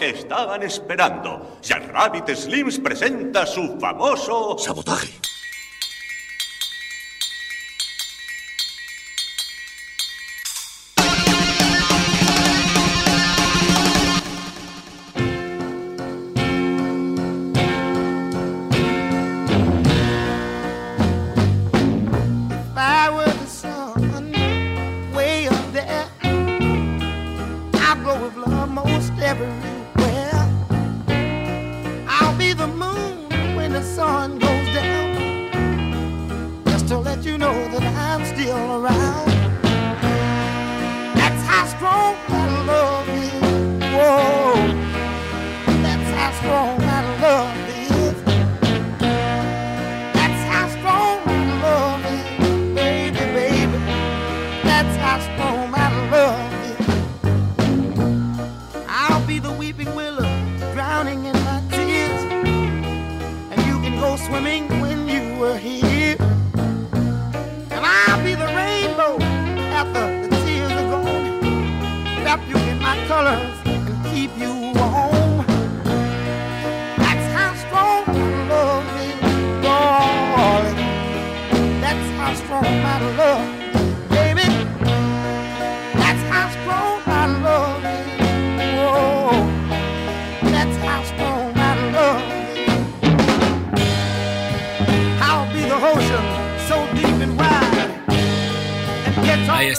Estaban 0.10 0.64
esperando. 0.64 1.58
Jack 1.62 1.92
Rabbit 1.92 2.30
Slims 2.36 2.80
presenta 2.80 3.46
su 3.46 3.78
famoso... 3.80 4.58
Sabotaje. 4.58 5.33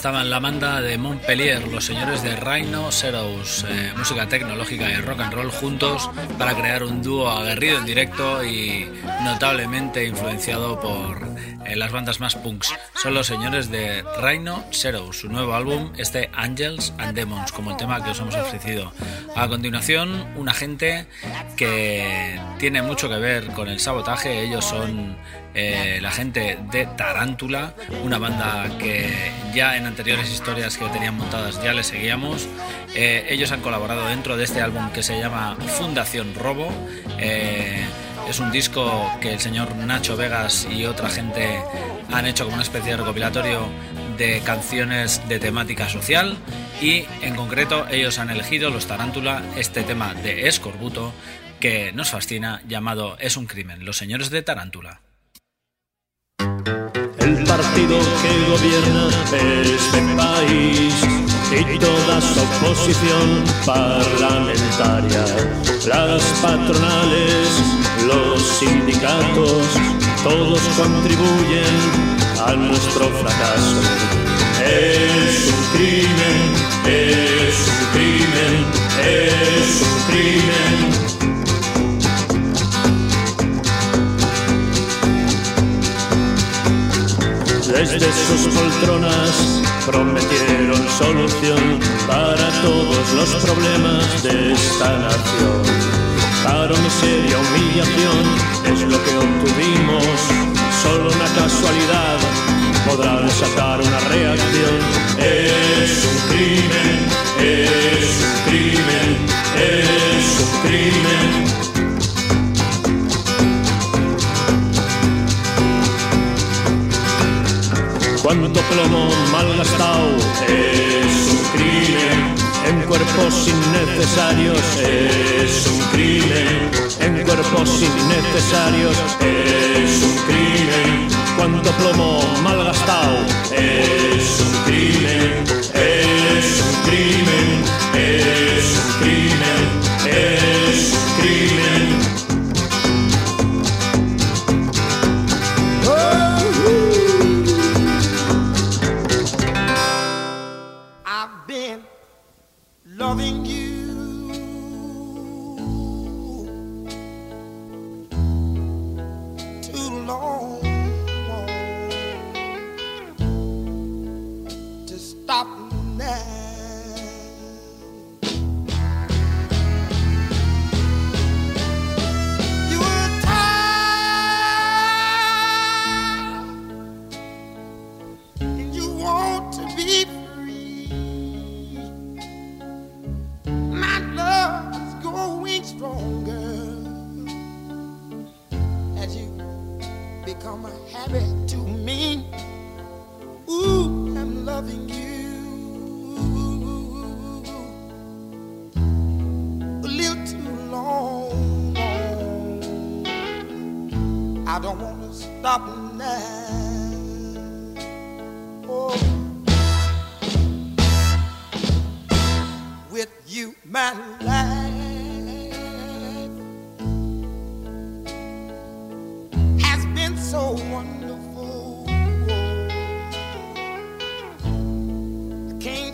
Estaban 0.05 0.29
la 0.29 0.39
banda 0.39 0.83
de 0.83 0.99
Montpellier, 0.99 1.67
los 1.69 1.87
señores 1.87 2.23
de 2.23 2.37
Rhino 2.37 2.93
Zeros, 2.93 3.65
eh, 3.67 3.91
música 3.97 4.29
tecnológica 4.29 4.91
y 4.91 4.97
rock 4.97 5.21
and 5.21 5.33
roll 5.33 5.51
juntos 5.51 6.11
para 6.37 6.55
crear 6.55 6.83
un 6.83 7.03
dúo 7.03 7.31
aguerrido 7.31 7.79
en 7.79 7.87
directo 7.87 8.45
y 8.45 8.87
notablemente 9.23 10.05
influenciado 10.05 10.79
por 10.79 11.27
eh, 11.65 11.75
las 11.75 11.91
bandas 11.91 12.21
más 12.21 12.35
punks. 12.35 12.75
Son 13.03 13.15
los 13.15 13.27
señores 13.27 13.71
de 13.71 14.05
Rhino 14.21 14.63
Zeros, 14.73 15.21
su 15.21 15.31
nuevo 15.31 15.55
álbum, 15.55 15.91
este 15.97 16.29
Angels 16.35 16.93
and 16.99 17.17
Demons, 17.17 17.51
como 17.51 17.71
el 17.71 17.79
tema 17.79 18.05
que 18.05 18.11
os 18.11 18.21
hemos 18.21 18.35
ofrecido. 18.35 18.93
A 19.35 19.49
continuación, 19.49 20.27
una 20.37 20.53
gente 20.53 21.07
que 21.57 22.39
tiene 22.59 22.83
mucho 22.83 23.09
que 23.09 23.17
ver 23.17 23.49
con 23.49 23.69
el 23.69 23.81
sabotaje, 23.81 24.43
ellos 24.43 24.65
son 24.65 25.17
eh, 25.55 25.99
la 26.03 26.11
gente 26.11 26.59
de 26.73 26.87
Tarántula, 26.87 27.75
una 28.03 28.19
banda 28.19 28.69
que 28.79 29.33
ya 29.55 29.77
en 29.77 29.87
anteriores 29.87 30.31
historias 30.33 30.77
que 30.77 30.87
tenían 30.87 31.17
montadas 31.17 31.63
ya 31.63 31.73
les 31.73 31.87
seguíamos. 31.87 32.49
Eh, 32.95 33.27
ellos 33.29 33.53
han 33.53 33.61
colaborado 33.61 34.07
dentro 34.09 34.37
de 34.37 34.45
este 34.45 34.61
álbum 34.61 34.91
que 34.91 35.03
se 35.03 35.19
llama 35.19 35.57
Fundación 35.79 36.35
Robo. 36.35 36.69
Eh, 37.19 37.85
es 38.29 38.41
un 38.41 38.51
disco 38.51 39.11
que 39.21 39.35
el 39.35 39.41
señor 39.41 39.77
Nacho 39.77 40.17
Vegas 40.17 40.67
y 40.71 40.87
otra 40.87 41.09
gente 41.09 41.61
han 42.13 42.27
hecho 42.27 42.45
como 42.45 42.55
una 42.55 42.63
especie 42.63 42.93
de 42.93 42.97
recopilatorio 42.99 43.69
de 44.17 44.41
canciones 44.41 45.21
de 45.29 45.39
temática 45.39 45.89
social 45.89 46.37
y 46.81 47.05
en 47.23 47.35
concreto 47.35 47.87
ellos 47.91 48.19
han 48.19 48.31
elegido 48.31 48.71
los 48.71 48.87
Tarántula 48.87 49.43
este 49.57 49.83
tema 49.83 50.15
de 50.15 50.49
Escorbuto 50.49 51.13
que 51.61 51.93
nos 51.93 52.11
fascina 52.11 52.63
llamado 52.67 53.17
Es 53.19 53.37
un 53.37 53.47
crimen, 53.47 53.85
los 53.85 53.97
señores 53.97 54.31
de 54.31 54.43
Tarántula. 54.43 55.01
El 57.19 57.45
partido 57.45 57.99
que 57.99 58.51
gobierna 58.51 59.09
este 59.63 60.17
país 60.17 60.95
y 61.53 61.79
toda 61.79 62.21
su 62.21 62.41
oposición 62.41 63.45
parlamentaria, 63.65 65.25
las 65.87 66.23
patronales, 66.43 67.49
los 68.07 68.43
sindicatos, 68.43 69.67
todos 70.23 70.61
contribuyen 70.77 71.75
a 72.47 72.55
nuestro 72.55 73.09
fracaso. 73.09 74.44
Es 74.65 75.53
un 75.53 75.63
crimen, 75.77 76.39
es 76.87 77.69
un 77.69 77.85
crimen, 77.93 78.55
es 79.05 79.83
un 79.83 79.99
crimen. 80.09 80.75
Desde 87.67 88.11
sus 88.27 88.55
poltronas 88.55 89.35
prometieron 89.85 90.83
solución 90.97 91.81
para 92.07 92.49
todos 92.63 93.13
los 93.13 93.31
problemas 93.45 94.23
de 94.23 94.53
esta 94.53 94.99
nación. 94.99 95.63
Paro, 96.43 96.75
miseria, 96.79 97.37
humillación 97.39 98.25
es 98.73 98.81
lo 98.81 98.99
que 99.05 99.17
obtuvimos. 99.19 100.05
Solo 100.83 101.11
una 101.11 101.29
casualidad 101.35 102.19
podrá 102.87 103.21
desatar 103.21 103.81
una 103.81 103.99
reacción. 104.01 104.79
Es 105.19 106.05
un 106.05 106.19
crimen, 106.31 106.97
es 107.41 108.09
un 108.25 108.37
crimen, 108.47 109.09
es 109.57 110.27
un 110.45 110.53
crimen. 110.65 111.45
Cuánto 118.23 118.61
plomo 118.61 119.09
malgastado 119.33 120.09
es 120.49 121.15
un 121.31 121.43
crimen. 121.55 122.19
En 122.67 122.77
cuerpos 122.87 123.49
innecesarios. 123.49 124.63
Es 124.81 125.67
un 125.67 125.81
crimen. 125.93 126.71
En 127.01 127.25
cuerpos 127.25 127.83
innecesarios. 127.83 128.97
Es 129.21 130.03
un 130.03 130.17
crimen 130.27 131.14
cuánto 131.37 131.71
plomo 131.73 132.21
malgastado 132.43 133.19
es 133.53 134.41
un 134.41 134.65
crimen 134.65 135.04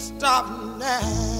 stop 0.00 0.48
now. 0.78 1.39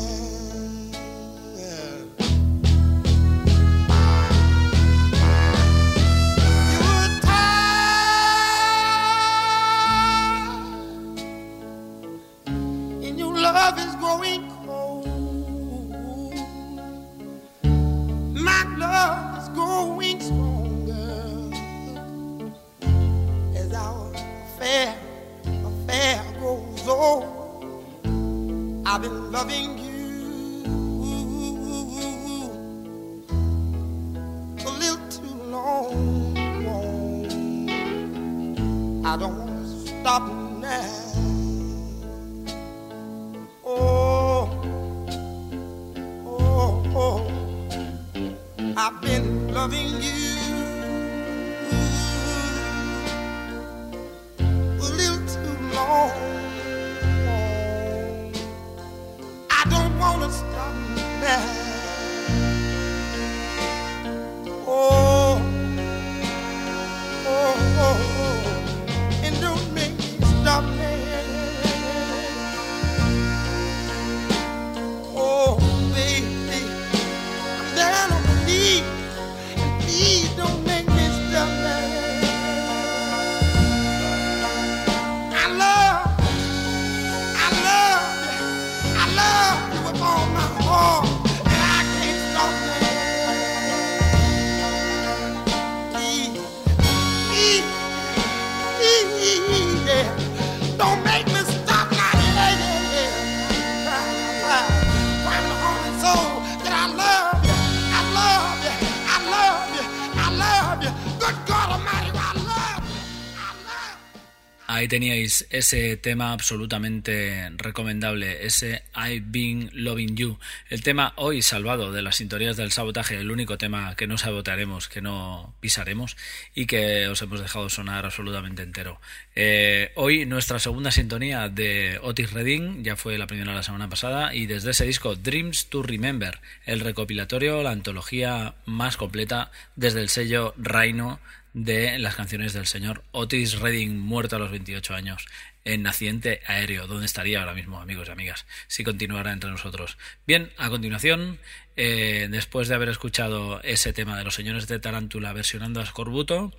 Ahí 114.73 114.87
teníais 114.87 115.49
ese 115.51 115.97
tema 115.97 116.33
absolutamente 116.33 117.51
recomendable, 117.57 118.47
ese 118.47 118.85
I've 118.95 119.25
Been 119.27 119.69
Loving 119.73 120.15
You. 120.17 120.39
El 120.69 120.85
tema 120.85 121.13
hoy 121.17 121.43
salvado 121.43 121.91
de 121.91 122.03
las 122.03 122.15
sintonías 122.15 122.57
del 122.57 122.71
sabotaje, 122.71 123.17
el 123.17 123.33
único 123.33 123.59
tema 123.59 123.97
que 123.97 124.07
no 124.07 124.17
sabotearemos, 124.17 124.87
que 124.87 125.03
no 125.03 125.57
pisaremos 125.59 126.17
y 126.55 126.67
que 126.67 127.09
os 127.09 127.21
hemos 127.21 127.41
dejado 127.41 127.69
sonar 127.69 128.07
absolutamente 128.07 128.63
entero. 128.63 129.01
Eh, 129.35 129.91
hoy 129.97 130.25
nuestra 130.25 130.61
segunda 130.61 130.93
sintonía 130.93 131.49
de 131.49 131.99
Otis 132.01 132.33
Redding, 132.33 132.85
ya 132.85 132.95
fue 132.95 133.19
la 133.19 133.27
primera 133.27 133.53
la 133.53 133.65
semana 133.65 133.89
pasada, 133.89 134.37
y 134.37 134.47
desde 134.47 134.71
ese 134.71 134.87
disco 134.87 135.17
Dreams 135.17 135.67
to 135.67 135.83
Remember, 135.83 136.39
el 136.65 136.79
recopilatorio, 136.79 137.65
la 137.65 137.73
antología 137.73 138.55
más 138.67 138.97
completa 138.97 139.51
desde 139.75 140.01
el 140.01 140.11
sello 140.11 140.55
Rhino 140.57 141.19
de 141.53 141.99
las 141.99 142.15
canciones 142.15 142.53
del 142.53 142.67
señor 142.67 143.03
Otis 143.13 143.59
Redding, 143.59 143.99
muerto 143.99 144.37
a 144.37 144.39
los 144.39 144.51
28 144.51 144.95
años 144.95 145.27
en 145.65 145.87
accidente 145.87 146.41
aéreo. 146.47 146.87
¿Dónde 146.87 147.07
estaría 147.07 147.41
ahora 147.41 147.55
mismo, 147.55 147.81
amigos 147.81 148.09
y 148.09 148.13
amigas, 148.13 148.47
si 148.67 148.85
continuara 148.85 149.33
entre 149.33 149.51
nosotros? 149.51 149.99
Bien, 150.27 150.51
a 150.57 150.69
continuación, 150.71 151.39
eh, 151.77 152.29
después 152.31 152.69
de 152.69 152.75
haber 152.75 152.89
escuchado 152.89 153.61
ese 153.63 153.93
tema 153.93 154.17
de 154.17 154.25
los 154.25 154.35
señores 154.35 154.69
de 154.69 154.79
Tarántula 154.79 155.33
versionando 155.33 155.81
a 155.81 155.87
Scorbuto, 155.87 156.53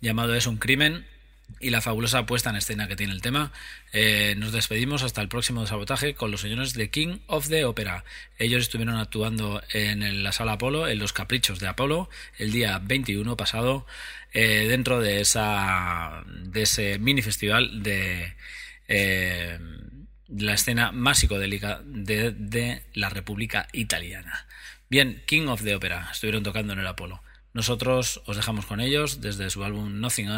llamado 0.00 0.34
Es 0.34 0.46
un 0.46 0.56
crimen, 0.58 1.06
y 1.58 1.70
la 1.70 1.80
fabulosa 1.80 2.26
puesta 2.26 2.50
en 2.50 2.56
escena 2.56 2.88
que 2.88 2.96
tiene 2.96 3.12
el 3.12 3.22
tema. 3.22 3.52
Eh, 3.92 4.34
nos 4.36 4.52
despedimos 4.52 5.02
hasta 5.02 5.22
el 5.22 5.28
próximo 5.28 5.66
sabotaje 5.66 6.14
con 6.14 6.30
los 6.30 6.40
señores 6.40 6.74
de 6.74 6.90
King 6.90 7.18
of 7.26 7.48
the 7.48 7.64
Opera. 7.64 8.04
Ellos 8.38 8.62
estuvieron 8.62 8.96
actuando 8.96 9.62
en 9.72 10.22
la 10.22 10.32
sala 10.32 10.52
Apolo, 10.52 10.88
en 10.88 10.98
los 10.98 11.12
Caprichos 11.12 11.58
de 11.60 11.68
Apolo, 11.68 12.10
el 12.38 12.52
día 12.52 12.78
21 12.82 13.36
pasado, 13.36 13.86
eh, 14.32 14.66
dentro 14.68 15.00
de 15.00 15.20
esa 15.20 16.24
de 16.26 16.62
ese 16.62 16.98
mini 16.98 17.22
festival 17.22 17.82
de 17.82 18.34
eh, 18.88 19.58
la 20.28 20.54
escena 20.54 20.92
más 20.92 21.18
psicodélica 21.18 21.80
de, 21.84 22.32
de 22.32 22.82
la 22.92 23.08
República 23.08 23.68
Italiana. 23.72 24.46
Bien, 24.88 25.22
King 25.26 25.46
of 25.48 25.62
the 25.64 25.74
Opera, 25.74 26.10
estuvieron 26.12 26.42
tocando 26.42 26.74
en 26.74 26.80
el 26.80 26.86
Apolo. 26.86 27.22
Nosotros 27.54 28.20
os 28.26 28.36
dejamos 28.36 28.66
con 28.66 28.80
ellos 28.80 29.22
desde 29.22 29.48
su 29.48 29.64
álbum 29.64 30.00
Nothing, 30.00 30.28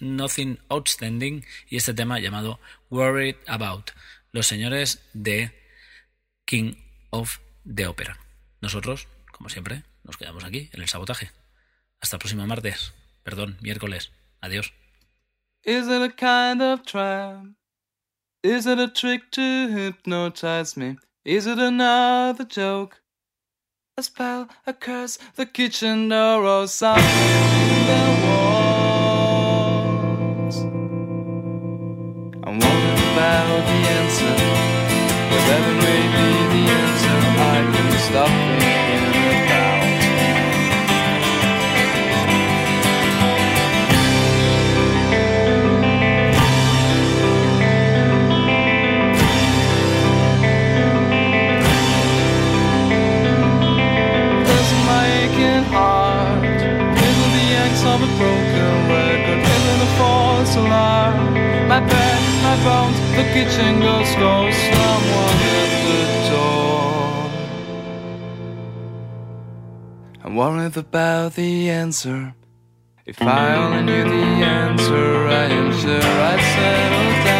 Nothing 0.00 0.58
Outstanding 0.68 1.44
y 1.68 1.76
este 1.76 1.94
tema 1.94 2.18
llamado 2.18 2.58
Worried 2.90 3.36
About, 3.46 3.90
los 4.32 4.46
señores 4.46 5.00
de 5.12 5.52
King 6.44 6.74
of 7.10 7.38
the 7.64 7.86
Opera. 7.86 8.18
Nosotros, 8.60 9.08
como 9.32 9.48
siempre, 9.48 9.84
nos 10.04 10.16
quedamos 10.16 10.44
aquí 10.44 10.70
en 10.72 10.82
el 10.82 10.88
sabotaje. 10.88 11.30
Hasta 12.00 12.16
el 12.16 12.20
próximo 12.20 12.46
martes, 12.46 12.92
perdón, 13.22 13.58
miércoles. 13.60 14.10
Adiós. 14.40 14.72
Is 15.64 15.86
it 15.86 16.02
a 16.02 16.08
kind 16.08 16.62
of 16.62 16.82
trap? 16.84 17.44
Is 18.42 18.66
it 18.66 18.78
a 18.78 18.88
trick 18.88 19.30
to 19.32 19.68
hypnotize 19.68 20.76
me? 20.76 20.96
Is 21.24 21.46
it 21.46 21.58
another 21.58 22.44
joke? 22.44 23.02
A 23.98 24.02
spell, 24.02 24.48
a 24.66 24.72
curse, 24.72 25.18
the 25.36 25.44
kitchen 25.44 26.08
door 26.08 26.46
or. 26.46 26.66
About 33.20 33.64
the 33.68 33.80
answer. 33.98 34.34
Whatever 35.32 35.72
may 35.84 36.02
be 36.16 36.28
the 36.54 36.64
answer, 36.80 37.18
I 37.52 37.58
can 37.72 37.90
stop 38.08 38.39
the 63.20 63.26
kitchen 63.34 63.80
goes 63.80 64.08
slow 64.14 64.50
Someone 64.50 65.40
at 65.58 65.70
the 65.86 66.02
door. 66.30 67.30
I'm 70.24 70.34
worried 70.36 70.76
about 70.76 71.34
the 71.34 71.68
answer. 71.68 72.34
If 73.04 73.20
I 73.20 73.56
only 73.56 73.82
knew 73.82 74.04
the 74.04 74.26
answer 74.60 75.28
I 75.42 75.44
am 75.60 75.68
sure 75.80 76.10
I'd 76.30 76.42
settle 76.54 77.24
down 77.24 77.39